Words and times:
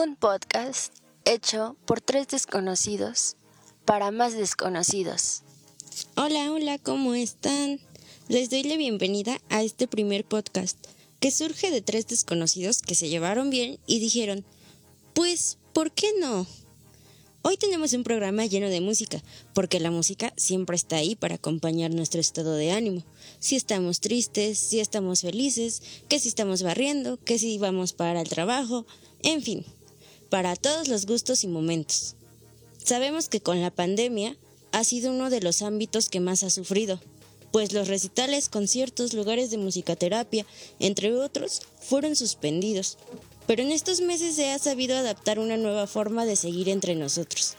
Un 0.00 0.14
podcast 0.14 0.94
hecho 1.24 1.74
por 1.84 2.00
tres 2.00 2.28
desconocidos 2.28 3.34
para 3.84 4.12
más 4.12 4.32
desconocidos. 4.32 5.42
Hola, 6.14 6.52
hola, 6.52 6.78
¿cómo 6.78 7.14
están? 7.14 7.80
Les 8.28 8.48
doy 8.48 8.62
la 8.62 8.76
bienvenida 8.76 9.40
a 9.48 9.64
este 9.64 9.88
primer 9.88 10.24
podcast 10.24 10.78
que 11.18 11.32
surge 11.32 11.72
de 11.72 11.82
tres 11.82 12.06
desconocidos 12.06 12.80
que 12.80 12.94
se 12.94 13.08
llevaron 13.08 13.50
bien 13.50 13.80
y 13.88 13.98
dijeron, 13.98 14.44
pues, 15.14 15.58
¿por 15.72 15.90
qué 15.90 16.12
no? 16.20 16.46
Hoy 17.42 17.56
tenemos 17.56 17.92
un 17.92 18.04
programa 18.04 18.46
lleno 18.46 18.68
de 18.68 18.80
música, 18.80 19.20
porque 19.52 19.80
la 19.80 19.90
música 19.90 20.32
siempre 20.36 20.76
está 20.76 20.94
ahí 20.94 21.16
para 21.16 21.36
acompañar 21.36 21.92
nuestro 21.92 22.20
estado 22.20 22.54
de 22.54 22.70
ánimo. 22.70 23.02
Si 23.40 23.56
estamos 23.56 23.98
tristes, 23.98 24.60
si 24.60 24.78
estamos 24.78 25.22
felices, 25.22 25.82
que 26.08 26.20
si 26.20 26.28
estamos 26.28 26.62
barriendo, 26.62 27.16
que 27.16 27.40
si 27.40 27.58
vamos 27.58 27.94
para 27.94 28.20
el 28.20 28.28
trabajo, 28.28 28.86
en 29.22 29.42
fin, 29.42 29.64
para 30.30 30.56
todos 30.56 30.88
los 30.88 31.06
gustos 31.06 31.44
y 31.44 31.48
momentos. 31.48 32.14
Sabemos 32.82 33.28
que 33.28 33.40
con 33.40 33.60
la 33.60 33.70
pandemia 33.70 34.36
ha 34.72 34.84
sido 34.84 35.10
uno 35.10 35.30
de 35.30 35.40
los 35.40 35.62
ámbitos 35.62 36.08
que 36.08 36.20
más 36.20 36.42
ha 36.42 36.50
sufrido, 36.50 37.00
pues 37.52 37.72
los 37.72 37.88
recitales, 37.88 38.48
conciertos, 38.48 39.14
lugares 39.14 39.50
de 39.50 39.58
musicoterapia, 39.58 40.46
entre 40.78 41.14
otros, 41.14 41.62
fueron 41.80 42.16
suspendidos 42.16 42.98
pero 43.48 43.62
en 43.62 43.72
estos 43.72 44.02
meses 44.02 44.36
se 44.36 44.50
ha 44.50 44.58
sabido 44.58 44.94
adaptar 44.94 45.38
una 45.38 45.56
nueva 45.56 45.86
forma 45.86 46.26
de 46.26 46.36
seguir 46.36 46.68
entre 46.68 46.94
nosotros. 46.94 47.54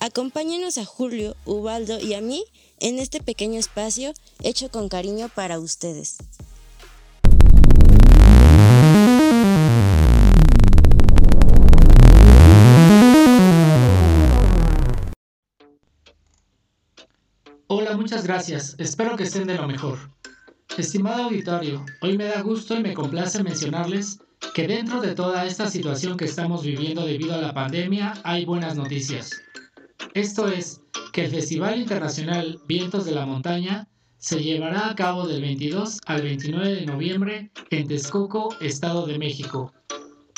Acompáñenos 0.00 0.78
a 0.78 0.84
Julio, 0.84 1.36
Ubaldo 1.46 2.00
y 2.00 2.14
a 2.14 2.20
mí 2.20 2.44
en 2.80 2.98
este 2.98 3.22
pequeño 3.22 3.60
espacio 3.60 4.12
hecho 4.42 4.68
con 4.68 4.88
cariño 4.88 5.30
para 5.32 5.60
ustedes. 5.60 6.16
Muchas 18.06 18.24
gracias. 18.24 18.76
Espero 18.78 19.16
que 19.16 19.24
estén 19.24 19.48
de 19.48 19.56
lo 19.56 19.66
mejor. 19.66 19.98
Estimado 20.78 21.24
auditorio, 21.24 21.84
hoy 22.02 22.16
me 22.16 22.26
da 22.26 22.40
gusto 22.40 22.78
y 22.78 22.80
me 22.80 22.94
complace 22.94 23.42
mencionarles 23.42 24.20
que 24.54 24.68
dentro 24.68 25.00
de 25.00 25.16
toda 25.16 25.44
esta 25.44 25.68
situación 25.68 26.16
que 26.16 26.26
estamos 26.26 26.62
viviendo 26.62 27.04
debido 27.04 27.34
a 27.34 27.40
la 27.40 27.52
pandemia 27.52 28.14
hay 28.22 28.44
buenas 28.44 28.76
noticias. 28.76 29.42
Esto 30.14 30.46
es 30.46 30.80
que 31.12 31.24
el 31.24 31.32
Festival 31.32 31.80
Internacional 31.80 32.60
Vientos 32.68 33.06
de 33.06 33.10
la 33.10 33.26
Montaña 33.26 33.88
se 34.18 34.40
llevará 34.40 34.88
a 34.88 34.94
cabo 34.94 35.26
del 35.26 35.40
22 35.40 35.98
al 36.06 36.22
29 36.22 36.74
de 36.76 36.86
noviembre 36.86 37.50
en 37.70 37.88
Texcoco, 37.88 38.54
Estado 38.60 39.04
de 39.06 39.18
México. 39.18 39.72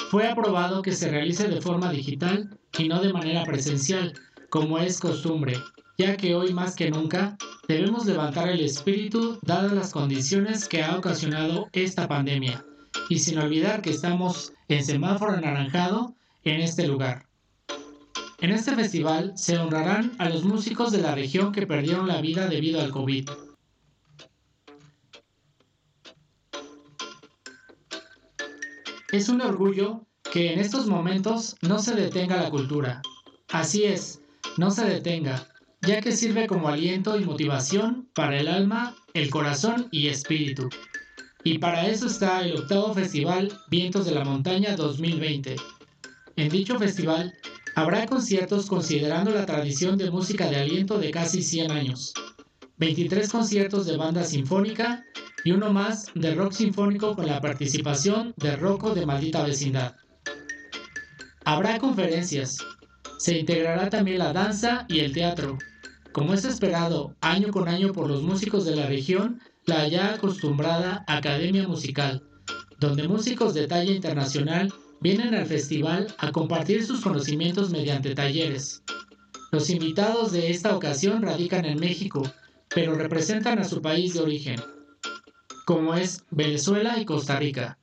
Fue 0.08 0.26
aprobado 0.26 0.80
que 0.80 0.92
se 0.92 1.10
realice 1.10 1.48
de 1.48 1.60
forma 1.60 1.92
digital 1.92 2.48
y 2.78 2.88
no 2.88 3.02
de 3.02 3.12
manera 3.12 3.44
presencial, 3.44 4.14
como 4.48 4.78
es 4.78 4.98
costumbre, 4.98 5.58
ya 5.98 6.16
que 6.16 6.36
hoy 6.36 6.54
más 6.54 6.76
que 6.76 6.90
nunca 6.90 7.36
debemos 7.68 8.06
levantar 8.06 8.48
el 8.48 8.60
espíritu 8.60 9.38
dadas 9.42 9.72
las 9.72 9.92
condiciones 9.92 10.66
que 10.66 10.82
ha 10.82 10.96
ocasionado 10.96 11.68
esta 11.74 12.08
pandemia 12.08 12.64
y 13.10 13.18
sin 13.18 13.38
olvidar 13.38 13.82
que 13.82 13.90
estamos 13.90 14.54
en 14.68 14.82
semáforo 14.82 15.32
anaranjado 15.32 16.14
en 16.44 16.62
este 16.62 16.88
lugar. 16.88 17.26
En 18.40 18.52
este 18.52 18.74
festival 18.74 19.34
se 19.36 19.58
honrarán 19.58 20.12
a 20.18 20.30
los 20.30 20.44
músicos 20.44 20.92
de 20.92 21.02
la 21.02 21.14
región 21.14 21.52
que 21.52 21.66
perdieron 21.66 22.08
la 22.08 22.22
vida 22.22 22.46
debido 22.46 22.80
al 22.80 22.90
COVID. 22.90 23.28
Es 29.12 29.28
un 29.28 29.42
orgullo 29.42 30.06
que 30.32 30.52
en 30.52 30.58
estos 30.58 30.86
momentos 30.86 31.56
no 31.60 31.78
se 31.80 31.94
detenga 31.94 32.42
la 32.42 32.50
cultura. 32.50 33.02
Así 33.48 33.84
es, 33.84 34.20
no 34.56 34.70
se 34.70 34.84
detenga, 34.84 35.48
ya 35.82 36.00
que 36.00 36.12
sirve 36.12 36.46
como 36.46 36.68
aliento 36.68 37.18
y 37.18 37.24
motivación 37.24 38.08
para 38.14 38.38
el 38.38 38.48
alma, 38.48 38.96
el 39.14 39.30
corazón 39.30 39.88
y 39.90 40.08
espíritu. 40.08 40.68
Y 41.44 41.58
para 41.58 41.86
eso 41.88 42.06
está 42.06 42.42
el 42.42 42.56
octavo 42.56 42.94
Festival 42.94 43.52
Vientos 43.70 44.06
de 44.06 44.12
la 44.12 44.24
Montaña 44.24 44.76
2020. 44.76 45.56
En 46.36 46.48
dicho 46.48 46.78
festival 46.78 47.32
habrá 47.74 48.06
conciertos 48.06 48.66
considerando 48.66 49.30
la 49.30 49.46
tradición 49.46 49.96
de 49.96 50.10
música 50.10 50.50
de 50.50 50.56
aliento 50.56 50.98
de 50.98 51.10
casi 51.10 51.42
100 51.42 51.70
años, 51.70 52.12
23 52.78 53.30
conciertos 53.30 53.86
de 53.86 53.96
banda 53.96 54.24
sinfónica 54.24 55.04
y 55.44 55.52
uno 55.52 55.72
más 55.72 56.06
de 56.14 56.34
rock 56.34 56.52
sinfónico 56.52 57.14
con 57.14 57.26
la 57.26 57.40
participación 57.40 58.34
de 58.36 58.56
Rocco 58.56 58.94
de 58.94 59.06
Maldita 59.06 59.44
Vecindad. 59.44 59.94
Habrá 61.44 61.78
conferencias, 61.78 62.58
se 63.18 63.38
integrará 63.38 63.90
también 63.90 64.18
la 64.18 64.32
danza 64.32 64.86
y 64.88 65.00
el 65.00 65.12
teatro. 65.12 65.58
Como 66.12 66.34
es 66.34 66.44
esperado 66.44 67.14
año 67.20 67.52
con 67.52 67.68
año 67.68 67.92
por 67.92 68.08
los 68.08 68.22
músicos 68.22 68.64
de 68.64 68.76
la 68.76 68.86
región, 68.86 69.40
la 69.66 69.86
ya 69.88 70.14
acostumbrada 70.14 71.04
Academia 71.06 71.68
Musical, 71.68 72.22
donde 72.80 73.06
músicos 73.06 73.54
de 73.54 73.66
talla 73.66 73.92
internacional 73.92 74.72
vienen 75.00 75.34
al 75.34 75.46
festival 75.46 76.08
a 76.18 76.32
compartir 76.32 76.84
sus 76.84 77.00
conocimientos 77.00 77.70
mediante 77.70 78.14
talleres. 78.14 78.82
Los 79.52 79.70
invitados 79.70 80.32
de 80.32 80.50
esta 80.50 80.74
ocasión 80.74 81.22
radican 81.22 81.64
en 81.64 81.78
México, 81.78 82.22
pero 82.68 82.94
representan 82.94 83.58
a 83.58 83.64
su 83.64 83.82
país 83.82 84.14
de 84.14 84.20
origen, 84.20 84.60
como 85.66 85.94
es 85.94 86.24
Venezuela 86.30 86.98
y 86.98 87.04
Costa 87.04 87.38
Rica. 87.38 87.78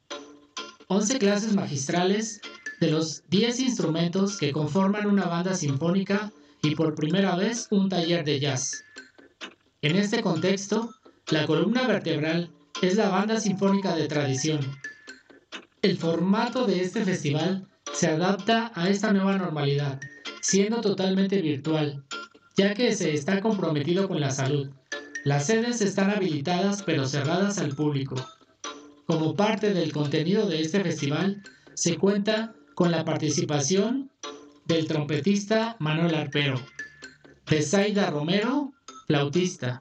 11 0.88 1.20
clases 1.20 1.56
magistrales 1.56 2.42
de 2.80 2.92
los 2.92 3.24
10 3.30 3.60
instrumentos 3.62 4.38
que 4.38 4.52
conforman 4.52 5.08
una 5.08 5.26
banda 5.26 5.56
sinfónica 5.56 6.32
y 6.66 6.74
por 6.74 6.96
primera 6.96 7.36
vez 7.36 7.68
un 7.70 7.90
taller 7.90 8.26
de 8.26 8.40
jazz. 8.40 8.84
En 9.84 9.96
este 9.96 10.24
contexto, 10.24 10.90
la 11.30 11.46
columna 11.46 11.86
vertebral 11.88 12.52
es 12.82 12.96
la 12.96 13.10
banda 13.10 13.40
sinfónica 13.40 13.96
de 13.96 14.08
tradición. 14.08 14.60
El 15.84 15.98
formato 15.98 16.66
de 16.66 16.82
este 16.82 17.06
festival 17.06 17.68
se 17.94 18.08
adapta 18.08 18.72
a 18.74 18.90
esta 18.90 19.14
nueva 19.14 19.38
normalidad, 19.38 20.00
siendo 20.42 20.82
totalmente 20.82 21.40
virtual, 21.40 22.04
ya 22.58 22.74
que 22.74 22.96
se 22.96 23.14
está 23.14 23.42
comprometido 23.42 24.08
con 24.08 24.20
la 24.20 24.32
salud. 24.32 24.72
Las 25.24 25.46
sedes 25.46 25.82
están 25.82 26.10
habilitadas 26.10 26.82
pero 26.82 27.06
cerradas 27.08 27.60
al 27.60 27.76
público. 27.76 28.16
Como 29.06 29.36
parte 29.36 29.72
del 29.72 29.92
contenido 29.92 30.48
de 30.48 30.62
este 30.62 30.82
festival, 30.82 31.44
se 31.76 31.98
cuenta 31.98 32.56
con 32.74 32.90
la 32.90 33.06
participación 33.06 34.10
del 34.66 34.88
trompetista 34.88 35.76
Manuel 35.80 36.16
Arpero, 36.16 36.60
de 37.46 37.62
Zaida 37.62 38.10
Romero, 38.10 38.74
flautista, 39.08 39.80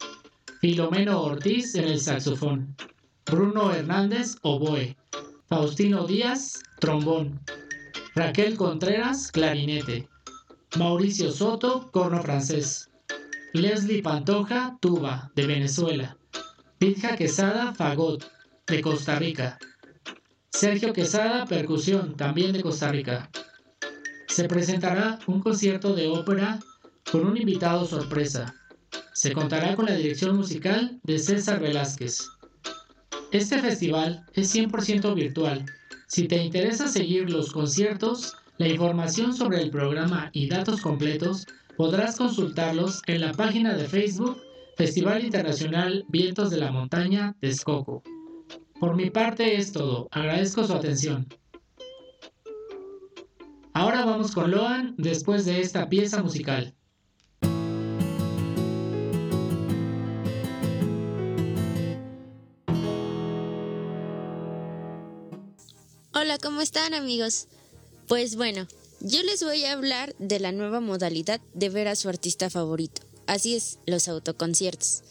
Filomeno 0.61 1.21
Ortiz 1.23 1.75
en 1.75 1.85
el 1.85 2.01
saxofón, 2.01 2.77
Bruno 3.27 3.73
Hernández 3.73 4.37
oboe, 4.43 4.97
Faustino 5.49 6.07
Díaz 6.07 6.63
trombón, 6.81 7.41
Raquel 8.15 8.57
Contreras 8.57 9.33
clarinete, 9.33 10.09
Mauricio 10.77 11.31
Soto 11.33 11.91
corno 11.91 12.23
francés, 12.23 12.91
Leslie 13.55 14.03
Pantoja 14.03 14.77
tuba 14.81 15.31
de 15.35 15.47
Venezuela, 15.47 16.17
Vidja 16.79 17.17
Quesada 17.17 17.75
fagot 17.75 18.25
de 18.67 18.81
Costa 18.83 19.19
Rica, 19.19 19.59
Sergio 20.51 20.93
Quesada 20.93 21.47
percusión 21.47 22.17
también 22.17 22.53
de 22.53 22.63
Costa 22.63 22.91
Rica. 22.93 23.31
Se 24.35 24.49
presentará 24.49 25.19
un 25.27 25.41
concierto 25.41 25.95
de 25.95 26.09
ópera 26.09 26.59
con 27.11 27.25
un 27.27 27.37
invitado 27.37 27.87
sorpresa 27.87 28.55
se 29.15 29.33
contará 29.33 29.77
con 29.77 29.87
la 29.87 29.95
dirección 29.95 30.37
musical 30.37 30.99
de 31.05 31.21
César 31.21 31.61
Velázquez. 31.61 32.19
Este 33.31 33.61
festival 33.61 34.27
es 34.35 34.55
100% 34.55 35.15
virtual. 35.15 35.65
Si 36.09 36.27
te 36.27 36.43
interesa 36.43 36.89
seguir 36.89 37.31
los 37.31 37.53
conciertos, 37.53 38.35
la 38.59 38.69
información 38.69 39.33
sobre 39.33 39.63
el 39.63 39.71
programa 39.71 40.31
y 40.33 40.49
datos 40.49 40.81
completos 40.81 41.47
podrás 41.77 42.17
consultarlos 42.17 43.03
en 43.07 43.21
la 43.21 43.33
página 43.33 43.75
de 43.75 43.87
Facebook 43.87 44.41
Festival 44.77 45.25
Internacional 45.25 46.05
Vientos 46.09 46.51
de 46.51 46.59
la 46.59 46.73
Montaña 46.73 47.37
Texcoco. 47.41 48.03
Por 48.81 48.97
mi 48.97 49.11
parte 49.11 49.57
es 49.57 49.71
todo, 49.71 50.09
agradezco 50.11 50.65
su 50.65 50.73
atención. 50.73 51.29
Ahora 53.77 54.05
vamos 54.05 54.31
con 54.31 54.53
Loan 54.53 54.95
después 54.99 55.45
de 55.45 55.61
esta 55.61 55.89
pieza 55.89 56.23
musical. 56.23 56.77
Hola, 66.15 66.39
¿cómo 66.41 66.61
están 66.61 66.95
amigos? 66.95 67.49
Pues 68.07 68.37
bueno, 68.37 68.69
yo 69.01 69.21
les 69.25 69.43
voy 69.43 69.65
a 69.65 69.73
hablar 69.73 70.15
de 70.21 70.39
la 70.39 70.53
nueva 70.53 70.79
modalidad 70.79 71.41
de 71.53 71.69
ver 71.69 71.89
a 71.89 71.97
su 71.97 72.09
artista 72.09 72.51
favorito. 72.51 73.03
Así 73.27 73.57
es, 73.57 73.81
los 73.87 74.07
autoconciertos. 74.07 75.03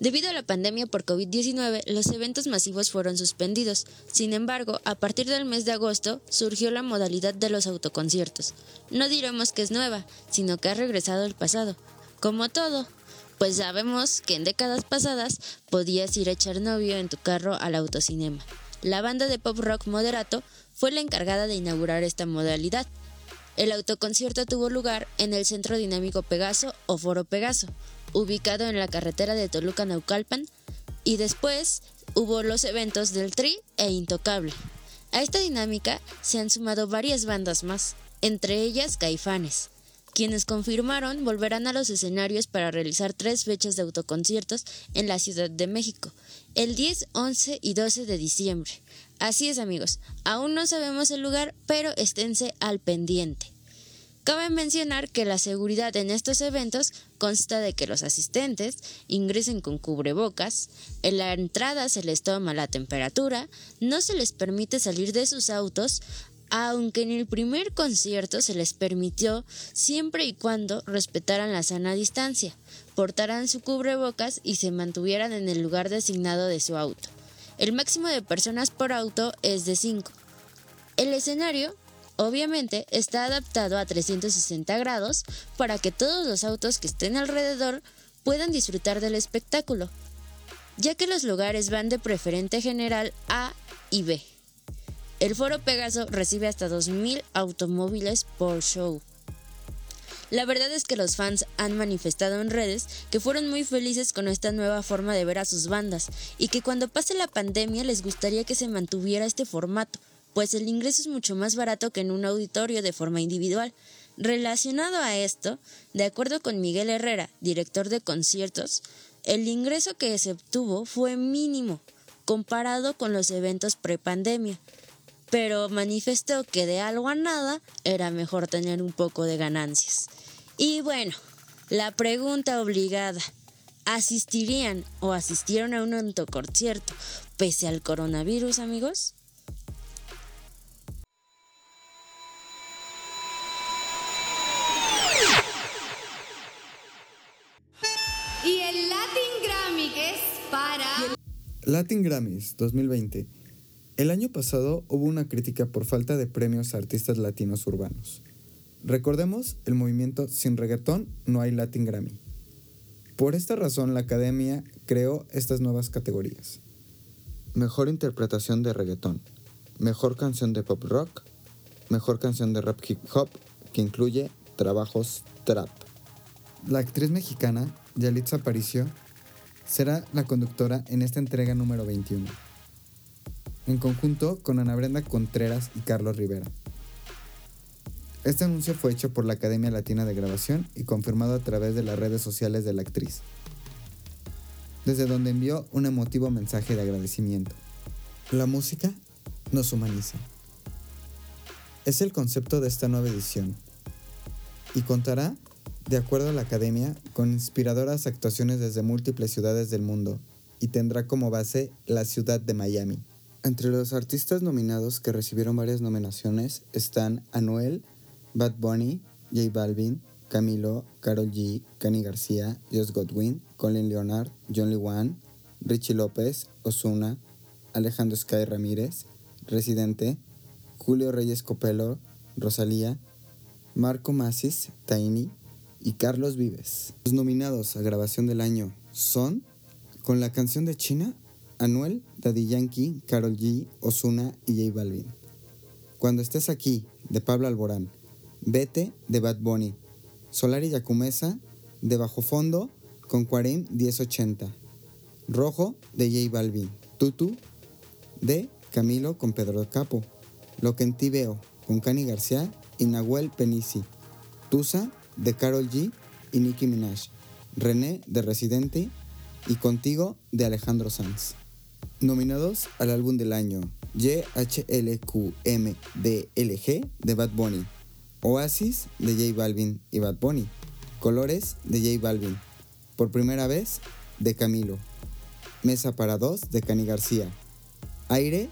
Debido 0.00 0.30
a 0.30 0.32
la 0.32 0.42
pandemia 0.42 0.86
por 0.86 1.04
COVID-19, 1.04 1.82
los 1.86 2.06
eventos 2.06 2.46
masivos 2.46 2.90
fueron 2.90 3.18
suspendidos. 3.18 3.86
Sin 4.10 4.32
embargo, 4.32 4.80
a 4.86 4.94
partir 4.94 5.26
del 5.26 5.44
mes 5.44 5.66
de 5.66 5.72
agosto 5.72 6.22
surgió 6.30 6.70
la 6.70 6.82
modalidad 6.82 7.34
de 7.34 7.50
los 7.50 7.66
autoconciertos. 7.66 8.54
No 8.90 9.10
diremos 9.10 9.52
que 9.52 9.60
es 9.60 9.70
nueva, 9.70 10.06
sino 10.30 10.56
que 10.56 10.70
ha 10.70 10.74
regresado 10.74 11.26
al 11.26 11.34
pasado. 11.34 11.76
Como 12.18 12.48
todo, 12.48 12.86
pues 13.36 13.56
sabemos 13.56 14.22
que 14.22 14.36
en 14.36 14.44
décadas 14.44 14.84
pasadas 14.84 15.38
podías 15.68 16.16
ir 16.16 16.30
a 16.30 16.32
echar 16.32 16.62
novio 16.62 16.96
en 16.96 17.10
tu 17.10 17.18
carro 17.18 17.54
al 17.60 17.74
autocinema. 17.74 18.42
La 18.80 19.02
banda 19.02 19.26
de 19.26 19.38
pop 19.38 19.58
rock 19.58 19.86
Moderato 19.86 20.42
fue 20.72 20.92
la 20.92 21.02
encargada 21.02 21.46
de 21.46 21.56
inaugurar 21.56 22.04
esta 22.04 22.24
modalidad. 22.24 22.86
El 23.56 23.72
autoconcierto 23.72 24.46
tuvo 24.46 24.70
lugar 24.70 25.06
en 25.18 25.34
el 25.34 25.44
Centro 25.44 25.76
Dinámico 25.76 26.22
Pegaso 26.22 26.74
o 26.86 26.96
Foro 26.98 27.24
Pegaso, 27.24 27.66
ubicado 28.12 28.66
en 28.66 28.78
la 28.78 28.88
carretera 28.88 29.34
de 29.34 29.48
Toluca-Naucalpan, 29.48 30.46
y 31.04 31.16
después 31.16 31.82
hubo 32.14 32.42
los 32.42 32.64
eventos 32.64 33.12
del 33.12 33.34
Tri 33.34 33.58
e 33.76 33.90
Intocable. 33.90 34.52
A 35.12 35.22
esta 35.22 35.38
dinámica 35.38 36.00
se 36.22 36.38
han 36.38 36.50
sumado 36.50 36.86
varias 36.86 37.24
bandas 37.24 37.64
más, 37.64 37.96
entre 38.22 38.62
ellas 38.62 38.96
Caifanes, 38.96 39.70
quienes 40.20 40.44
confirmaron 40.44 41.24
volverán 41.24 41.66
a 41.66 41.72
los 41.72 41.88
escenarios 41.88 42.46
para 42.46 42.70
realizar 42.70 43.14
tres 43.14 43.44
fechas 43.44 43.74
de 43.76 43.80
autoconciertos 43.80 44.66
en 44.92 45.08
la 45.08 45.18
Ciudad 45.18 45.48
de 45.48 45.66
México, 45.66 46.12
el 46.54 46.76
10, 46.76 47.06
11 47.12 47.58
y 47.62 47.72
12 47.72 48.04
de 48.04 48.18
diciembre. 48.18 48.70
Así 49.18 49.48
es 49.48 49.58
amigos, 49.58 49.98
aún 50.24 50.52
no 50.52 50.66
sabemos 50.66 51.10
el 51.10 51.22
lugar, 51.22 51.54
pero 51.66 51.96
esténse 51.96 52.52
al 52.60 52.80
pendiente. 52.80 53.50
Cabe 54.22 54.50
mencionar 54.50 55.08
que 55.08 55.24
la 55.24 55.38
seguridad 55.38 55.96
en 55.96 56.10
estos 56.10 56.42
eventos 56.42 56.92
consta 57.16 57.58
de 57.58 57.72
que 57.72 57.86
los 57.86 58.02
asistentes 58.02 58.76
ingresen 59.08 59.62
con 59.62 59.78
cubrebocas, 59.78 60.68
en 61.02 61.16
la 61.16 61.32
entrada 61.32 61.88
se 61.88 62.02
les 62.02 62.22
toma 62.22 62.52
la 62.52 62.66
temperatura, 62.66 63.48
no 63.80 64.02
se 64.02 64.14
les 64.14 64.32
permite 64.32 64.78
salir 64.80 65.14
de 65.14 65.26
sus 65.26 65.48
autos, 65.48 66.02
aunque 66.50 67.02
en 67.02 67.12
el 67.12 67.26
primer 67.26 67.72
concierto 67.72 68.42
se 68.42 68.54
les 68.54 68.74
permitió 68.74 69.44
siempre 69.72 70.24
y 70.24 70.32
cuando 70.32 70.82
respetaran 70.86 71.52
la 71.52 71.62
sana 71.62 71.94
distancia, 71.94 72.54
portaran 72.94 73.48
su 73.48 73.60
cubrebocas 73.60 74.40
y 74.42 74.56
se 74.56 74.70
mantuvieran 74.70 75.32
en 75.32 75.48
el 75.48 75.62
lugar 75.62 75.88
designado 75.88 76.46
de 76.46 76.60
su 76.60 76.76
auto. 76.76 77.08
El 77.58 77.72
máximo 77.72 78.08
de 78.08 78.22
personas 78.22 78.70
por 78.70 78.92
auto 78.92 79.32
es 79.42 79.64
de 79.64 79.76
5. 79.76 80.10
El 80.96 81.14
escenario 81.14 81.74
Obviamente 82.20 82.84
está 82.90 83.24
adaptado 83.24 83.78
a 83.78 83.86
360 83.86 84.76
grados 84.76 85.24
para 85.56 85.78
que 85.78 85.90
todos 85.90 86.26
los 86.26 86.44
autos 86.44 86.78
que 86.78 86.86
estén 86.86 87.16
alrededor 87.16 87.82
puedan 88.24 88.52
disfrutar 88.52 89.00
del 89.00 89.14
espectáculo, 89.14 89.88
ya 90.76 90.94
que 90.94 91.06
los 91.06 91.24
lugares 91.24 91.70
van 91.70 91.88
de 91.88 91.98
preferente 91.98 92.60
general 92.60 93.14
A 93.28 93.54
y 93.88 94.02
B. 94.02 94.22
El 95.20 95.34
Foro 95.34 95.58
Pegaso 95.58 96.06
recibe 96.06 96.48
hasta 96.48 96.70
2.000 96.70 97.22
automóviles 97.34 98.24
por 98.38 98.62
show. 98.62 99.02
La 100.30 100.46
verdad 100.46 100.72
es 100.72 100.84
que 100.84 100.96
los 100.96 101.16
fans 101.16 101.44
han 101.58 101.76
manifestado 101.76 102.40
en 102.40 102.48
redes 102.48 102.86
que 103.10 103.20
fueron 103.20 103.50
muy 103.50 103.64
felices 103.64 104.14
con 104.14 104.28
esta 104.28 104.50
nueva 104.50 104.82
forma 104.82 105.14
de 105.14 105.26
ver 105.26 105.38
a 105.38 105.44
sus 105.44 105.68
bandas 105.68 106.08
y 106.38 106.48
que 106.48 106.62
cuando 106.62 106.88
pase 106.88 107.12
la 107.12 107.26
pandemia 107.26 107.84
les 107.84 108.02
gustaría 108.02 108.44
que 108.44 108.54
se 108.54 108.66
mantuviera 108.68 109.26
este 109.26 109.44
formato, 109.44 109.98
pues 110.32 110.54
el 110.54 110.66
ingreso 110.68 111.02
es 111.02 111.08
mucho 111.08 111.34
más 111.36 111.54
barato 111.54 111.90
que 111.90 112.00
en 112.00 112.12
un 112.12 112.24
auditorio 112.24 112.80
de 112.80 112.94
forma 112.94 113.20
individual. 113.20 113.74
Relacionado 114.16 114.96
a 114.96 115.18
esto, 115.18 115.58
de 115.92 116.04
acuerdo 116.04 116.40
con 116.40 116.62
Miguel 116.62 116.88
Herrera, 116.88 117.28
director 117.42 117.90
de 117.90 118.00
conciertos, 118.00 118.82
el 119.24 119.46
ingreso 119.48 119.92
que 119.98 120.16
se 120.16 120.32
obtuvo 120.32 120.86
fue 120.86 121.18
mínimo 121.18 121.82
comparado 122.24 122.94
con 122.94 123.12
los 123.12 123.30
eventos 123.32 123.76
prepandemia, 123.76 124.58
pero 125.30 125.68
manifestó 125.68 126.44
que 126.44 126.66
de 126.66 126.80
algo 126.80 127.08
a 127.08 127.14
nada 127.14 127.60
era 127.84 128.10
mejor 128.10 128.48
tener 128.48 128.82
un 128.82 128.92
poco 128.92 129.24
de 129.24 129.36
ganancias. 129.36 130.06
Y 130.56 130.80
bueno, 130.82 131.12
la 131.68 131.92
pregunta 131.92 132.60
obligada, 132.60 133.20
¿asistirían 133.84 134.84
o 135.00 135.12
asistieron 135.12 135.74
a 135.74 135.82
un 135.82 135.94
autoconcierto 135.94 136.92
pese 137.36 137.68
al 137.68 137.80
coronavirus, 137.80 138.58
amigos? 138.58 139.14
Latin 151.70 152.02
Grammys 152.02 152.56
2020. 152.56 153.39
El 154.00 154.10
año 154.10 154.30
pasado 154.30 154.82
hubo 154.88 155.04
una 155.04 155.28
crítica 155.28 155.66
por 155.66 155.84
falta 155.84 156.16
de 156.16 156.26
premios 156.26 156.72
a 156.72 156.78
artistas 156.78 157.18
latinos 157.18 157.66
urbanos. 157.66 158.22
Recordemos 158.82 159.58
el 159.66 159.74
movimiento 159.74 160.26
Sin 160.26 160.56
reggaetón 160.56 161.06
no 161.26 161.42
hay 161.42 161.50
Latin 161.50 161.84
Grammy. 161.84 162.18
Por 163.16 163.34
esta 163.34 163.56
razón 163.56 163.92
la 163.92 164.00
academia 164.00 164.64
creó 164.86 165.26
estas 165.32 165.60
nuevas 165.60 165.90
categorías. 165.90 166.62
Mejor 167.52 167.90
interpretación 167.90 168.62
de 168.62 168.72
reggaetón, 168.72 169.20
mejor 169.78 170.16
canción 170.16 170.54
de 170.54 170.62
pop 170.62 170.82
rock, 170.84 171.22
mejor 171.90 172.18
canción 172.18 172.54
de 172.54 172.62
rap 172.62 172.80
hip 172.88 173.00
hop 173.12 173.28
que 173.74 173.82
incluye 173.82 174.30
trabajos 174.56 175.24
trap. 175.44 175.68
La 176.66 176.78
actriz 176.78 177.10
mexicana 177.10 177.70
Yalitza 177.96 178.36
Aparicio 178.36 178.86
será 179.66 180.06
la 180.14 180.24
conductora 180.24 180.86
en 180.88 181.02
esta 181.02 181.18
entrega 181.18 181.54
número 181.54 181.84
21, 181.84 182.24
en 183.66 183.78
conjunto 183.78 184.38
con 184.42 184.58
Ana 184.58 184.74
Brenda 184.74 185.02
Contreras 185.02 185.70
y 185.74 185.80
Carlos 185.80 186.16
Rivera. 186.16 186.46
Este 188.24 188.44
anuncio 188.44 188.74
fue 188.74 188.92
hecho 188.92 189.12
por 189.14 189.24
la 189.24 189.34
Academia 189.34 189.70
Latina 189.70 190.04
de 190.04 190.14
Grabación 190.14 190.68
y 190.74 190.84
confirmado 190.84 191.34
a 191.34 191.38
través 191.38 191.74
de 191.74 191.82
las 191.82 191.98
redes 191.98 192.20
sociales 192.20 192.64
de 192.64 192.72
la 192.72 192.82
actriz, 192.82 193.20
desde 194.84 195.06
donde 195.06 195.30
envió 195.30 195.66
un 195.72 195.86
emotivo 195.86 196.30
mensaje 196.30 196.76
de 196.76 196.82
agradecimiento. 196.82 197.52
La 198.30 198.46
música 198.46 198.92
nos 199.52 199.72
humaniza. 199.72 200.18
Es 201.84 202.02
el 202.02 202.12
concepto 202.12 202.60
de 202.60 202.68
esta 202.68 202.88
nueva 202.88 203.08
edición 203.08 203.56
y 204.74 204.82
contará 204.82 205.34
de 205.90 205.96
acuerdo 205.96 206.28
a 206.28 206.32
la 206.32 206.42
academia, 206.42 206.94
con 207.12 207.32
inspiradoras 207.32 208.06
actuaciones 208.06 208.60
desde 208.60 208.82
múltiples 208.82 209.32
ciudades 209.32 209.70
del 209.70 209.82
mundo 209.82 210.20
y 210.60 210.68
tendrá 210.68 211.08
como 211.08 211.30
base 211.30 211.72
la 211.86 212.04
ciudad 212.04 212.40
de 212.40 212.54
Miami. 212.54 213.02
Entre 213.42 213.70
los 213.70 213.92
artistas 213.92 214.42
nominados 214.42 215.00
que 215.00 215.12
recibieron 215.12 215.56
varias 215.56 215.80
nominaciones 215.80 216.62
están 216.72 217.24
Anuel, 217.32 217.82
Bad 218.34 218.54
Bunny, 218.58 219.00
J 219.32 219.50
Balvin, 219.50 220.02
Camilo, 220.28 220.84
Carol 221.00 221.30
G, 221.30 221.62
Cani 221.78 222.02
García, 222.02 222.60
Josh 222.70 222.92
Godwin, 222.92 223.40
Colin 223.56 223.88
Leonard, 223.88 224.30
John 224.54 224.68
Lee 224.68 224.76
Wan, 224.76 225.18
Richie 225.60 225.94
López, 225.94 226.48
Osuna, 226.62 227.18
Alejandro 227.72 228.16
Sky 228.16 228.44
Ramírez, 228.44 229.06
Residente, 229.46 230.18
Julio 230.76 231.10
Reyes 231.10 231.42
Copelo, 231.42 231.98
Rosalía, 232.36 232.98
Marco 233.74 234.12
Masis, 234.12 234.70
Taini, 234.84 235.30
y 235.80 235.94
Carlos 235.94 236.36
Vives. 236.36 236.94
Los 237.04 237.14
nominados 237.14 237.76
a 237.76 237.82
grabación 237.82 238.26
del 238.26 238.40
año 238.40 238.72
son, 238.92 239.42
con 240.02 240.20
la 240.20 240.30
canción 240.30 240.64
de 240.64 240.76
China, 240.76 241.14
Anuel, 241.60 242.02
Daddy 242.16 242.46
Yankee, 242.46 243.02
Carol 243.06 243.36
G, 243.36 243.66
Osuna 243.80 244.32
y 244.46 244.56
J 244.56 244.74
Balvin. 244.74 245.04
Cuando 245.98 246.22
estés 246.22 246.48
aquí, 246.48 246.86
de 247.10 247.20
Pablo 247.20 247.46
Alborán. 247.46 247.90
Vete, 248.40 248.94
de 249.08 249.20
Bad 249.20 249.36
Bunny. 249.40 249.74
Solar 250.30 250.64
y 250.64 250.70
Yacumesa, 250.70 251.38
de 251.82 251.98
Bajo 251.98 252.22
Fondo, 252.22 252.70
con 253.06 253.26
Quarim 253.26 253.66
1080. 253.70 254.50
Rojo, 255.28 255.74
de 255.92 256.10
J 256.10 256.32
Balvin. 256.32 256.70
Tutu, 256.96 257.36
de 258.22 258.48
Camilo 258.72 259.18
con 259.18 259.34
Pedro 259.34 259.68
Capo. 259.68 260.02
Lo 260.62 260.76
que 260.76 260.84
en 260.84 260.96
ti 260.96 261.10
veo, 261.10 261.38
con 261.66 261.80
Cani 261.80 262.06
García 262.06 262.50
y 262.78 262.86
Nahuel 262.86 263.30
Penisi. 263.30 263.84
Tusa, 264.48 264.90
de 265.18 265.34
Carol 265.34 265.68
G 265.68 265.92
y 266.32 266.40
Nicki 266.40 266.66
Minaj, 266.66 267.08
René 267.54 268.00
de 268.06 268.22
Residente 268.22 268.88
y 269.46 269.56
Contigo 269.56 270.16
de 270.32 270.46
Alejandro 270.46 270.88
Sanz. 270.88 271.34
Nominados 272.00 272.68
al 272.78 272.90
álbum 272.90 273.16
del 273.16 273.32
año 273.32 273.60
YHLQMDLG 273.94 275.30
de 276.98 277.14
Bad 277.14 277.30
Bunny, 277.30 277.66
Oasis 278.22 278.86
de 278.98 279.14
J 279.14 279.36
Balvin 279.36 279.80
y 279.90 279.98
Bad 279.98 280.16
Bunny, 280.20 280.46
Colores 280.98 281.56
de 281.64 281.80
J 281.80 282.00
Balvin, 282.00 282.36
Por 282.96 283.10
primera 283.10 283.46
vez 283.46 283.80
de 284.18 284.34
Camilo, 284.34 284.78
Mesa 285.62 285.92
para 285.92 286.18
dos 286.18 286.50
de 286.50 286.62
Cani 286.62 286.84
García, 286.84 287.28
Aire, 288.08 288.48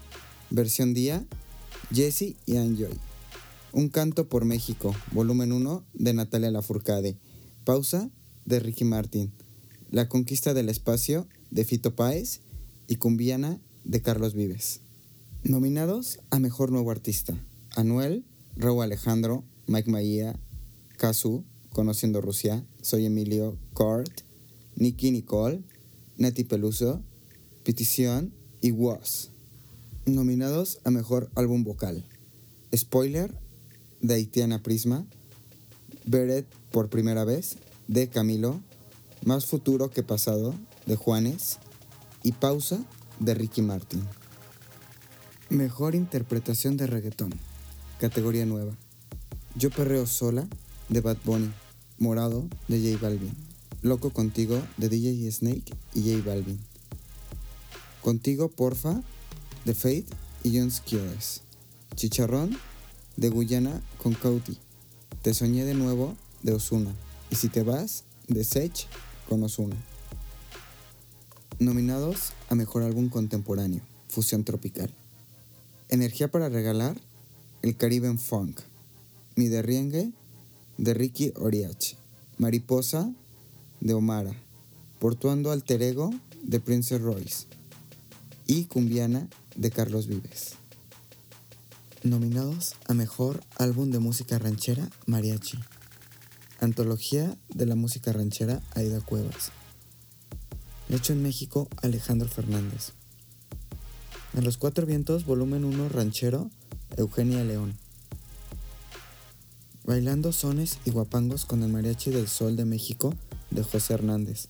versión 0.49 0.93
día, 0.93 1.25
Jesse 1.93 2.35
y 2.45 2.55
Enjoy. 2.55 2.97
Un 3.71 3.89
canto 3.89 4.27
por 4.29 4.45
México, 4.45 4.95
volumen 5.11 5.51
1 5.51 5.83
de 5.93 6.13
Natalia 6.13 6.49
Lafourcade. 6.49 7.17
Pausa 7.65 8.09
de 8.45 8.59
Ricky 8.59 8.83
Martin. 8.83 9.31
La 9.91 10.09
conquista 10.09 10.53
del 10.53 10.69
espacio 10.69 11.27
de 11.51 11.65
Fito 11.65 11.95
Páez 11.95 12.41
y 12.89 12.95
Cumbiana 12.95 13.61
de 13.85 14.01
Carlos 14.01 14.33
Vives. 14.33 14.81
Nominados 15.43 16.19
a 16.31 16.39
Mejor 16.39 16.71
Nuevo 16.71 16.89
Artista. 16.91 17.39
Anuel, 17.75 18.25
Raúl 18.57 18.83
Alejandro, 18.83 19.45
Mike 19.67 19.89
Maía, 19.89 20.37
Kazu, 20.97 21.45
Conociendo 21.71 22.19
Rusia, 22.19 22.65
Soy 22.81 23.05
Emilio, 23.05 23.57
Cort, 23.73 24.21
Nicky 24.75 25.11
Nicole, 25.11 25.63
Nati 26.17 26.43
Peluso, 26.43 27.03
Petición 27.63 28.33
y 28.59 28.71
Was. 28.71 29.29
Nominados 30.07 30.79
a 30.83 30.89
Mejor 30.89 31.29
Álbum 31.35 31.63
Vocal. 31.63 32.05
Spoiler, 32.75 33.39
de 34.01 34.15
Haitiana 34.15 34.63
Prisma, 34.63 35.05
Beret 36.05 36.47
por 36.71 36.89
primera 36.89 37.23
vez, 37.23 37.57
de 37.87 38.09
Camilo, 38.09 38.61
Más 39.23 39.45
futuro 39.45 39.91
que 39.91 40.01
pasado, 40.01 40.55
de 40.87 40.95
Juanes, 40.95 41.59
y 42.29 42.31
Pausa, 42.31 42.77
de 43.19 43.33
Ricky 43.33 43.63
Martin. 43.63 44.03
Mejor 45.49 45.95
interpretación 45.95 46.77
de 46.77 46.85
reggaetón. 46.85 47.33
Categoría 47.99 48.45
nueva. 48.45 48.77
Yo 49.55 49.71
perreo 49.71 50.05
sola, 50.05 50.47
de 50.89 51.01
Bad 51.01 51.17
Bunny. 51.25 51.49
Morado, 51.97 52.47
de 52.67 52.77
J 52.79 53.03
Balvin. 53.03 53.35
Loco 53.81 54.11
contigo, 54.11 54.61
de 54.77 54.89
DJ 54.89 55.31
Snake 55.31 55.73
y 55.95 56.03
J 56.03 56.23
Balvin. 56.23 56.59
Contigo, 58.03 58.47
porfa, 58.47 59.01
de 59.65 59.73
Faith 59.73 60.13
y 60.43 60.55
John 60.55 60.69
Skills. 60.69 61.41
Chicharrón, 61.95 62.55
de 63.17 63.29
Guyana 63.29 63.81
con 63.97 64.13
Cauti. 64.13 64.59
Te 65.23 65.33
soñé 65.33 65.65
de 65.65 65.73
nuevo, 65.73 66.15
de 66.43 66.53
Osuna. 66.53 66.93
Y 67.31 67.37
si 67.37 67.49
te 67.49 67.63
vas, 67.63 68.03
de 68.27 68.43
Sech 68.43 68.85
con 69.27 69.41
Osuna. 69.41 69.77
Nominados 71.59 72.31
a 72.47 72.55
Mejor 72.55 72.83
Álbum 72.83 73.09
Contemporáneo, 73.09 73.81
Fusión 74.07 74.45
Tropical. 74.45 74.93
Energía 75.89 76.31
para 76.31 76.47
regalar, 76.47 76.95
El 77.61 77.75
Caribe 77.75 78.17
Funk. 78.17 78.61
Mi 79.35 79.49
derriengue, 79.49 80.13
de 80.77 80.93
Ricky 80.93 81.33
Oriach. 81.35 81.95
Mariposa, 82.37 83.11
de 83.81 83.93
Omara. 83.93 84.31
Portuando 84.99 85.51
Alter 85.51 85.81
Ego, 85.81 86.11
de 86.43 86.61
Prince 86.61 86.97
Royce. 86.97 87.47
Y 88.47 88.63
Cumbiana, 88.63 89.27
de 89.57 89.69
Carlos 89.69 90.07
Vives. 90.07 90.53
Nominados 92.03 92.75
a 92.87 92.93
Mejor 92.93 93.41
Álbum 93.57 93.91
de 93.91 93.99
Música 93.99 94.39
Ranchera, 94.39 94.89
Mariachi. 95.07 95.59
Antología 96.61 97.35
de 97.49 97.65
la 97.65 97.75
Música 97.75 98.13
Ranchera, 98.13 98.61
Aida 98.75 99.01
Cuevas. 99.01 99.51
Hecho 100.89 101.13
en 101.13 101.21
México, 101.21 101.67
Alejandro 101.83 102.27
Fernández. 102.27 102.93
A 104.35 104.41
los 104.41 104.57
Cuatro 104.57 104.87
Vientos, 104.87 105.23
volumen 105.23 105.63
1, 105.63 105.87
Ranchero, 105.89 106.49
Eugenia 106.97 107.43
León. 107.43 107.77
Bailando 109.83 110.33
sones 110.33 110.79
y 110.85 110.89
guapangos 110.89 111.45
con 111.45 111.61
el 111.61 111.71
Mariachi 111.71 112.09
del 112.09 112.27
Sol 112.27 112.55
de 112.55 112.65
México, 112.65 113.13
de 113.51 113.61
José 113.61 113.93
Hernández. 113.93 114.47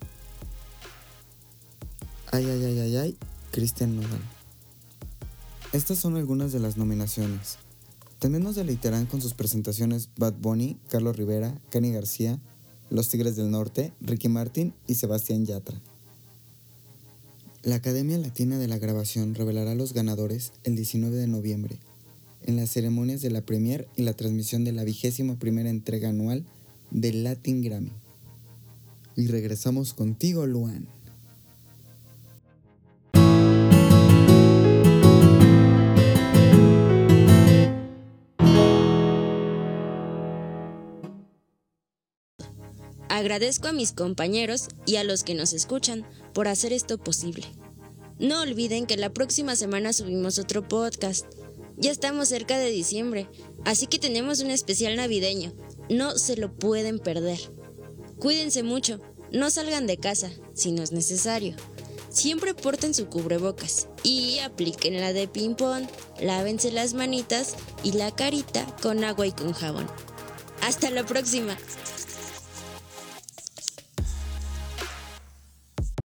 Ay, 2.32 2.46
ay, 2.46 2.64
ay, 2.64 2.80
ay, 2.80 2.96
ay, 2.96 3.18
Cristian 3.52 3.98
Nodal. 3.98 4.22
Estas 5.74 5.98
son 5.98 6.16
algunas 6.16 6.54
de 6.54 6.60
las 6.60 6.78
nominaciones. 6.78 7.58
También 8.18 8.46
nos 8.46 8.56
deleitarán 8.56 9.08
con 9.08 9.22
sus 9.22 9.34
presentaciones 9.34 10.10
Bad 10.16 10.36
Bunny, 10.36 10.80
Carlos 10.88 11.18
Rivera, 11.18 11.60
Kenny 11.70 11.92
García, 11.92 12.40
Los 12.90 13.10
Tigres 13.10 13.36
del 13.36 13.52
Norte, 13.52 13.94
Ricky 14.00 14.30
Martin 14.30 14.74
y 14.88 14.96
Sebastián 14.96 15.46
Yatra. 15.46 15.82
La 17.62 17.76
Academia 17.76 18.18
Latina 18.18 18.58
de 18.58 18.70
la 18.70 18.78
Grabación 18.78 19.36
revelará 19.36 19.76
los 19.76 19.94
ganadores 19.94 20.54
el 20.64 20.78
19 20.78 21.18
de 21.18 21.28
noviembre, 21.28 21.78
en 22.46 22.56
las 22.56 22.70
ceremonias 22.70 23.22
de 23.22 23.32
la 23.32 23.42
premier 23.42 23.86
y 23.98 24.04
la 24.04 24.14
transmisión 24.14 24.64
de 24.64 24.72
la 24.72 24.86
vigésima 24.86 25.38
primera 25.38 25.70
entrega 25.70 26.08
anual 26.08 26.46
del 26.90 27.26
Latin 27.26 27.62
Grammy. 27.62 27.92
Y 29.18 29.28
regresamos 29.28 29.94
contigo, 29.94 30.46
Luan. 30.46 30.88
Agradezco 43.10 43.68
a 43.68 43.74
mis 43.74 43.92
compañeros 43.92 44.70
y 44.86 44.96
a 44.96 45.04
los 45.04 45.26
que 45.26 45.36
nos 45.36 45.52
escuchan 45.52 46.06
por 46.34 46.48
hacer 46.48 46.74
esto 46.74 46.98
posible. 46.98 47.46
No 48.20 48.42
olviden 48.42 48.86
que 48.86 48.98
la 48.98 49.14
próxima 49.14 49.56
semana 49.56 49.94
subimos 49.94 50.40
otro 50.40 50.68
podcast. 50.68 51.26
Ya 51.78 51.92
estamos 51.92 52.28
cerca 52.28 52.58
de 52.58 52.70
diciembre, 52.70 53.30
así 53.64 53.88
que 53.88 54.00
tenemos 54.00 54.42
un 54.42 54.52
especial 54.52 54.98
navideño. 54.98 55.54
No 55.90 56.18
se 56.18 56.36
lo 56.36 56.54
pueden 56.54 57.00
perder. 57.00 57.40
Cuídense 58.20 58.64
mucho, 58.64 59.00
no 59.32 59.50
salgan 59.50 59.88
de 59.88 59.98
casa 59.98 60.30
si 60.54 60.72
no 60.72 60.84
es 60.84 60.92
necesario. 60.92 61.56
Siempre 62.10 62.54
porten 62.54 62.94
su 62.94 63.08
cubrebocas 63.08 63.88
y 64.04 64.40
apliquen 64.40 65.00
la 65.00 65.14
de 65.14 65.28
ping-pong, 65.28 65.86
lávense 66.20 66.72
las 66.72 66.94
manitas 66.94 67.56
y 67.84 67.94
la 67.94 68.14
carita 68.14 68.66
con 68.82 69.04
agua 69.04 69.28
y 69.28 69.32
con 69.32 69.54
jabón. 69.54 69.88
Hasta 70.62 70.90
la 70.90 71.06
próxima. 71.06 71.56